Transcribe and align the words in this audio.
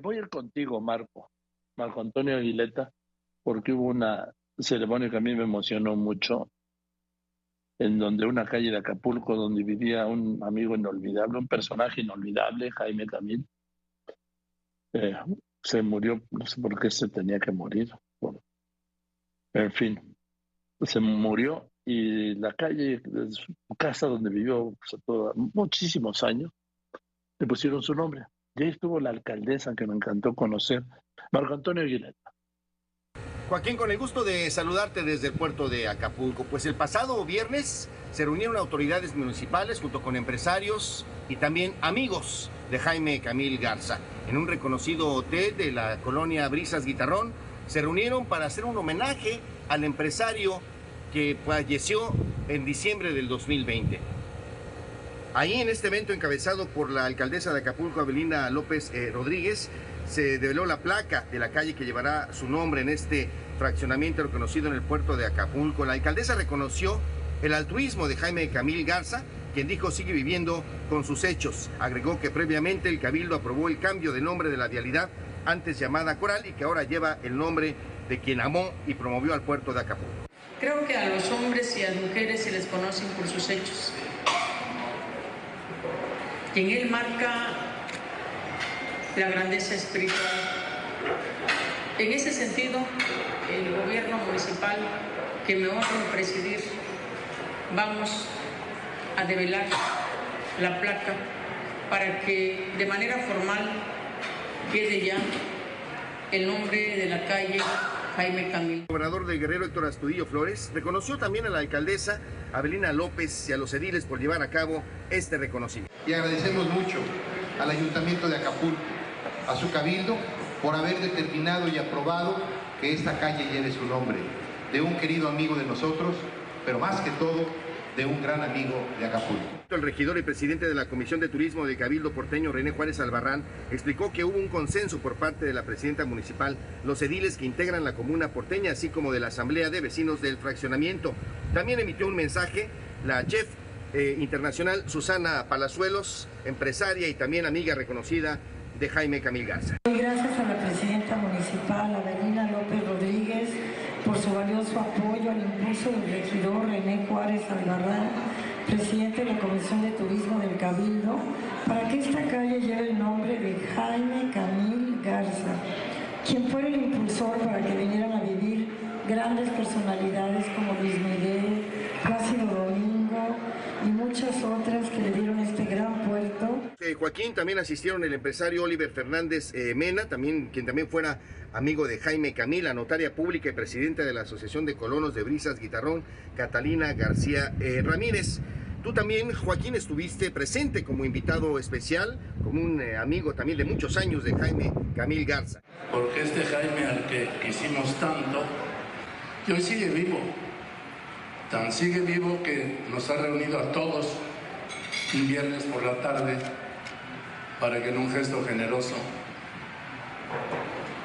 Voy 0.00 0.16
a 0.16 0.18
ir 0.20 0.28
contigo, 0.28 0.80
Marco, 0.80 1.30
Marco 1.76 2.00
Antonio 2.00 2.36
Aguileta, 2.36 2.92
porque 3.42 3.72
hubo 3.72 3.86
una 3.86 4.32
ceremonia 4.58 5.10
que 5.10 5.16
a 5.16 5.20
mí 5.20 5.34
me 5.34 5.44
emocionó 5.44 5.96
mucho, 5.96 6.50
en 7.78 7.98
donde 7.98 8.26
una 8.26 8.44
calle 8.44 8.70
de 8.70 8.78
Acapulco, 8.78 9.36
donde 9.36 9.62
vivía 9.62 10.06
un 10.06 10.42
amigo 10.42 10.74
inolvidable, 10.74 11.38
un 11.38 11.48
personaje 11.48 12.00
inolvidable, 12.00 12.70
Jaime 12.72 13.06
Camil, 13.06 13.46
eh, 14.92 15.16
se 15.62 15.82
murió, 15.82 16.20
no 16.30 16.46
sé 16.46 16.60
por 16.60 16.78
qué 16.78 16.90
se 16.90 17.08
tenía 17.08 17.38
que 17.38 17.52
morir. 17.52 17.90
en 19.54 19.72
fin, 19.72 20.16
se 20.80 21.00
murió 21.00 21.70
y 21.84 22.34
la 22.34 22.52
calle, 22.52 23.00
su 23.30 23.54
casa 23.76 24.06
donde 24.06 24.30
vivió 24.30 24.74
pues, 25.06 25.34
muchísimos 25.54 26.22
años, 26.22 26.52
le 27.38 27.46
pusieron 27.46 27.82
su 27.82 27.94
nombre. 27.94 28.26
Y 28.58 28.64
ahí 28.64 28.70
estuvo 28.70 28.98
la 28.98 29.10
alcaldesa 29.10 29.72
que 29.76 29.86
me 29.86 29.94
encantó 29.94 30.34
conocer, 30.34 30.82
Marco 31.30 31.54
Antonio 31.54 31.84
Aguileta. 31.84 32.32
Joaquín, 33.48 33.76
con 33.76 33.92
el 33.92 33.98
gusto 33.98 34.24
de 34.24 34.50
saludarte 34.50 35.04
desde 35.04 35.28
el 35.28 35.32
puerto 35.32 35.68
de 35.68 35.86
Acapulco. 35.86 36.42
Pues 36.42 36.66
el 36.66 36.74
pasado 36.74 37.24
viernes 37.24 37.88
se 38.10 38.24
reunieron 38.24 38.56
autoridades 38.56 39.14
municipales 39.14 39.80
junto 39.80 40.02
con 40.02 40.16
empresarios 40.16 41.06
y 41.28 41.36
también 41.36 41.72
amigos 41.82 42.50
de 42.72 42.80
Jaime 42.80 43.20
Camil 43.20 43.58
Garza. 43.58 44.00
En 44.28 44.36
un 44.36 44.48
reconocido 44.48 45.06
hotel 45.14 45.56
de 45.56 45.70
la 45.70 45.98
colonia 45.98 46.48
Brisas 46.48 46.84
Guitarrón, 46.84 47.32
se 47.68 47.80
reunieron 47.80 48.26
para 48.26 48.46
hacer 48.46 48.64
un 48.64 48.76
homenaje 48.76 49.38
al 49.68 49.84
empresario 49.84 50.60
que 51.12 51.36
falleció 51.46 52.12
en 52.48 52.64
diciembre 52.64 53.12
del 53.12 53.28
2020. 53.28 54.17
Ahí 55.34 55.60
en 55.60 55.68
este 55.68 55.88
evento 55.88 56.12
encabezado 56.12 56.66
por 56.66 56.90
la 56.90 57.04
alcaldesa 57.04 57.52
de 57.52 57.60
Acapulco, 57.60 58.00
Abelina 58.00 58.48
López 58.48 58.90
eh, 58.94 59.10
Rodríguez, 59.12 59.68
se 60.08 60.38
develó 60.38 60.64
la 60.64 60.78
placa 60.78 61.26
de 61.30 61.38
la 61.38 61.50
calle 61.50 61.74
que 61.74 61.84
llevará 61.84 62.32
su 62.32 62.48
nombre 62.48 62.80
en 62.80 62.88
este 62.88 63.28
fraccionamiento 63.58 64.22
reconocido 64.22 64.68
en 64.68 64.74
el 64.74 64.82
puerto 64.82 65.16
de 65.16 65.26
Acapulco. 65.26 65.84
La 65.84 65.92
alcaldesa 65.92 66.34
reconoció 66.34 66.98
el 67.42 67.52
altruismo 67.52 68.08
de 68.08 68.16
Jaime 68.16 68.48
Camil 68.48 68.86
Garza, 68.86 69.22
quien 69.52 69.68
dijo 69.68 69.90
sigue 69.90 70.14
viviendo 70.14 70.64
con 70.88 71.04
sus 71.04 71.24
hechos. 71.24 71.68
Agregó 71.78 72.18
que 72.18 72.30
previamente 72.30 72.88
el 72.88 72.98
Cabildo 72.98 73.36
aprobó 73.36 73.68
el 73.68 73.78
cambio 73.78 74.12
de 74.12 74.22
nombre 74.22 74.48
de 74.48 74.56
la 74.56 74.68
vialidad 74.68 75.10
antes 75.44 75.78
llamada 75.78 76.18
Coral 76.18 76.46
y 76.46 76.52
que 76.52 76.64
ahora 76.64 76.84
lleva 76.84 77.18
el 77.22 77.36
nombre 77.36 77.74
de 78.08 78.18
quien 78.18 78.40
amó 78.40 78.72
y 78.86 78.94
promovió 78.94 79.34
al 79.34 79.42
puerto 79.42 79.74
de 79.74 79.80
Acapulco. 79.80 80.26
Creo 80.58 80.86
que 80.86 80.96
a 80.96 81.10
los 81.10 81.30
hombres 81.30 81.76
y 81.76 81.82
a 81.84 81.90
las 81.90 82.00
mujeres 82.00 82.42
se 82.42 82.50
les 82.50 82.66
conocen 82.66 83.06
por 83.08 83.28
sus 83.28 83.48
hechos. 83.50 83.92
En 86.58 86.68
él 86.70 86.90
marca 86.90 87.50
la 89.14 89.28
grandeza 89.28 89.76
espiritual. 89.76 90.18
En 92.00 92.12
ese 92.12 92.32
sentido, 92.32 92.80
el 93.48 93.76
gobierno 93.76 94.16
municipal 94.26 94.76
que 95.46 95.54
me 95.54 95.68
honra 95.68 95.86
presidir, 96.10 96.58
vamos 97.76 98.26
a 99.16 99.22
develar 99.22 99.66
la 100.60 100.80
placa 100.80 101.14
para 101.90 102.22
que 102.22 102.72
de 102.76 102.86
manera 102.86 103.18
formal 103.18 103.70
quede 104.72 105.06
ya 105.06 105.18
el 106.32 106.48
nombre 106.48 106.96
de 106.96 107.06
la 107.06 107.24
calle 107.26 107.60
Jaime 108.18 108.50
Camil. 108.50 108.80
El 108.80 108.86
gobernador 108.88 109.26
de 109.26 109.38
Guerrero, 109.38 109.64
Héctor 109.64 109.84
Astudillo 109.84 110.26
Flores, 110.26 110.72
reconoció 110.74 111.18
también 111.18 111.46
a 111.46 111.50
la 111.50 111.60
alcaldesa 111.60 112.18
Abelina 112.52 112.92
López 112.92 113.48
y 113.48 113.52
a 113.52 113.56
los 113.56 113.72
ediles 113.74 114.06
por 114.06 114.18
llevar 114.18 114.42
a 114.42 114.50
cabo 114.50 114.82
este 115.08 115.38
reconocimiento. 115.38 115.94
Y 116.04 116.14
agradecemos 116.14 116.68
mucho 116.68 116.98
al 117.60 117.70
Ayuntamiento 117.70 118.28
de 118.28 118.38
Acapulco, 118.38 118.76
a 119.46 119.54
su 119.54 119.70
cabildo, 119.70 120.16
por 120.60 120.74
haber 120.74 120.98
determinado 120.98 121.68
y 121.68 121.78
aprobado 121.78 122.42
que 122.80 122.92
esta 122.92 123.20
calle 123.20 123.52
lleve 123.52 123.70
su 123.70 123.86
nombre, 123.86 124.18
de 124.72 124.80
un 124.80 124.96
querido 124.96 125.28
amigo 125.28 125.54
de 125.54 125.64
nosotros, 125.64 126.16
pero 126.66 126.80
más 126.80 127.00
que 127.02 127.10
todo 127.12 127.46
de 127.98 128.06
un 128.06 128.22
gran 128.22 128.40
amigo 128.42 128.76
de 129.00 129.06
Acapulco. 129.06 129.42
El 129.70 129.82
regidor 129.82 130.16
y 130.18 130.22
presidente 130.22 130.68
de 130.68 130.74
la 130.74 130.86
Comisión 130.88 131.18
de 131.18 131.28
Turismo 131.28 131.66
del 131.66 131.76
Cabildo 131.76 132.12
Porteño, 132.12 132.52
René 132.52 132.70
Juárez 132.70 133.00
Albarrán, 133.00 133.42
explicó 133.72 134.12
que 134.12 134.22
hubo 134.22 134.38
un 134.38 134.46
consenso 134.46 134.98
por 134.98 135.16
parte 135.16 135.44
de 135.44 135.52
la 135.52 135.64
presidenta 135.64 136.04
municipal, 136.04 136.56
los 136.84 137.02
ediles 137.02 137.36
que 137.36 137.44
integran 137.44 137.82
la 137.82 137.96
comuna 137.96 138.28
porteña, 138.28 138.70
así 138.70 138.88
como 138.88 139.10
de 139.10 139.18
la 139.18 139.26
Asamblea 139.26 139.70
de 139.70 139.80
Vecinos 139.80 140.22
del 140.22 140.36
Fraccionamiento. 140.36 141.12
También 141.52 141.80
emitió 141.80 142.06
un 142.06 142.14
mensaje 142.14 142.68
la 143.04 143.26
chef 143.26 143.48
eh, 143.92 144.16
internacional 144.20 144.84
Susana 144.86 145.46
Palazuelos, 145.48 146.28
empresaria 146.44 147.08
y 147.08 147.14
también 147.14 147.46
amiga 147.46 147.74
reconocida 147.74 148.38
de 148.78 148.88
Jaime 148.90 149.20
Camil 149.20 149.44
Garza. 149.44 149.76
Gracias 149.84 150.38
a 150.38 150.44
la 150.44 150.56
presidenta 150.56 151.16
municipal, 151.16 151.96
por 151.96 152.17
su 154.28 154.34
valioso 154.34 154.80
apoyo 154.80 155.30
al 155.30 155.38
impulso 155.38 155.90
del 155.90 156.10
regidor 156.10 156.66
René 156.66 157.06
Juárez 157.08 157.42
Albarrán, 157.50 158.10
presidente 158.66 159.24
de 159.24 159.32
la 159.32 159.38
Comisión 159.38 159.82
de 159.82 159.90
Turismo 159.92 160.38
del 160.40 160.56
Cabildo, 160.56 161.18
para 161.66 161.88
que 161.88 161.98
esta 161.98 162.22
calle 162.24 162.60
lleve 162.60 162.90
el 162.90 162.98
nombre 162.98 163.38
de 163.38 163.54
Jaime 163.74 164.30
Camil 164.32 165.00
Garza, 165.02 165.54
quien 166.26 166.48
fue 166.48 166.66
el 166.66 166.74
impulsor 166.74 167.38
para 167.38 167.60
que 167.64 167.74
vinieran 167.74 168.12
a 168.12 168.20
vivir 168.20 168.68
grandes 169.08 169.48
personalidades 169.50 170.44
como 170.54 170.74
Luis 170.80 170.98
Miguel, 170.98 171.64
Plácido 172.04 172.44
Domingo 172.46 173.36
y 173.86 173.88
muchas 173.88 174.42
otras 174.44 174.90
que 174.90 175.02
le 175.02 175.10
dieron 175.12 175.38
este 175.38 175.64
gran 175.64 175.94
puerto. 176.02 176.58
Eh, 176.80 176.87
Joaquín, 176.98 177.32
también 177.32 177.58
asistieron 177.58 178.02
el 178.02 178.12
empresario 178.12 178.64
Oliver 178.64 178.90
Fernández 178.90 179.54
eh, 179.54 179.74
Mena, 179.74 180.06
también, 180.06 180.48
quien 180.52 180.66
también 180.66 180.88
fuera 180.88 181.20
amigo 181.52 181.86
de 181.86 181.98
Jaime 181.98 182.34
Camila, 182.34 182.74
notaria 182.74 183.14
pública 183.14 183.48
y 183.48 183.52
presidenta 183.52 184.04
de 184.04 184.12
la 184.12 184.22
Asociación 184.22 184.66
de 184.66 184.74
Colonos 184.74 185.14
de 185.14 185.22
Brisas 185.22 185.60
Guitarrón, 185.60 186.02
Catalina 186.36 186.92
García 186.94 187.54
eh, 187.60 187.82
Ramírez. 187.84 188.40
Tú 188.82 188.92
también, 188.92 189.32
Joaquín, 189.32 189.76
estuviste 189.76 190.30
presente 190.32 190.82
como 190.82 191.04
invitado 191.04 191.58
especial, 191.58 192.18
como 192.42 192.60
un 192.60 192.80
amigo 192.80 193.32
también 193.32 193.58
de 193.58 193.64
muchos 193.64 193.96
años 193.96 194.24
de 194.24 194.34
Jaime 194.34 194.72
Camil 194.96 195.24
Garza. 195.24 195.60
Porque 195.92 196.22
este 196.22 196.42
Jaime 196.42 196.84
al 196.84 197.06
que 197.06 197.28
quisimos 197.44 197.94
tanto, 198.00 198.42
y 199.46 199.52
hoy 199.52 199.60
sigue 199.60 199.88
vivo. 199.88 200.18
Tan 201.50 201.72
sigue 201.72 202.00
vivo 202.00 202.42
que 202.42 202.78
nos 202.90 203.08
ha 203.08 203.22
reunido 203.22 203.58
a 203.58 203.72
todos 203.72 204.16
un 205.14 205.28
viernes 205.28 205.62
por 205.64 205.82
la 205.82 206.00
tarde 206.00 206.36
para 207.60 207.82
que 207.82 207.88
en 207.88 207.98
un 207.98 208.10
gesto 208.10 208.44
generoso 208.44 208.94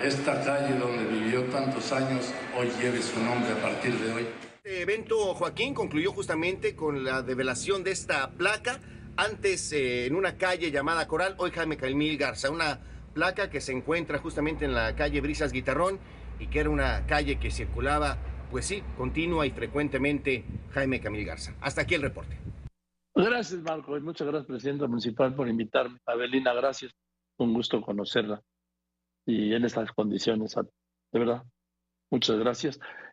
esta 0.03 0.43
calle 0.43 0.77
donde 0.77 1.05
vivió 1.05 1.43
tantos 1.45 1.91
años 1.91 2.33
hoy 2.57 2.69
lleve 2.81 3.01
su 3.01 3.19
nombre 3.19 3.51
a 3.53 3.61
partir 3.61 3.97
de 3.97 4.13
hoy. 4.13 4.27
Este 4.63 4.81
evento, 4.81 5.33
Joaquín, 5.33 5.73
concluyó 5.73 6.11
justamente 6.11 6.75
con 6.75 7.03
la 7.03 7.21
develación 7.21 7.83
de 7.83 7.91
esta 7.91 8.31
placa, 8.31 8.79
antes 9.15 9.71
eh, 9.71 10.05
en 10.05 10.15
una 10.15 10.37
calle 10.37 10.71
llamada 10.71 11.07
Coral, 11.07 11.35
hoy 11.37 11.51
Jaime 11.51 11.77
Calmil 11.77 12.17
Garza, 12.17 12.49
una 12.49 12.79
placa 13.13 13.49
que 13.49 13.61
se 13.61 13.71
encuentra 13.71 14.19
justamente 14.19 14.65
en 14.65 14.73
la 14.73 14.95
calle 14.95 15.21
Brisas 15.21 15.51
Guitarrón 15.51 15.99
y 16.39 16.47
que 16.47 16.59
era 16.59 16.69
una 16.69 17.05
calle 17.05 17.37
que 17.37 17.51
circulaba, 17.51 18.17
pues 18.51 18.65
sí, 18.65 18.83
continua 18.97 19.45
y 19.45 19.51
frecuentemente 19.51 20.43
Jaime 20.73 20.99
Camil 20.99 21.25
Garza. 21.25 21.53
Hasta 21.61 21.81
aquí 21.81 21.95
el 21.95 22.01
reporte. 22.01 22.42
Gracias, 23.15 23.61
Marco, 23.61 23.95
y 23.95 24.01
muchas 24.01 24.27
gracias, 24.27 24.47
presidenta 24.47 24.87
municipal, 24.87 25.35
por 25.35 25.47
invitarme. 25.47 25.99
Abelina, 26.05 26.53
gracias. 26.53 26.91
Un 27.37 27.53
gusto 27.53 27.81
conocerla 27.81 28.41
y 29.25 29.53
en 29.53 29.65
estas 29.65 29.91
condiciones, 29.91 30.55
de 30.55 31.19
verdad. 31.19 31.43
Muchas 32.09 32.37
gracias. 32.37 32.79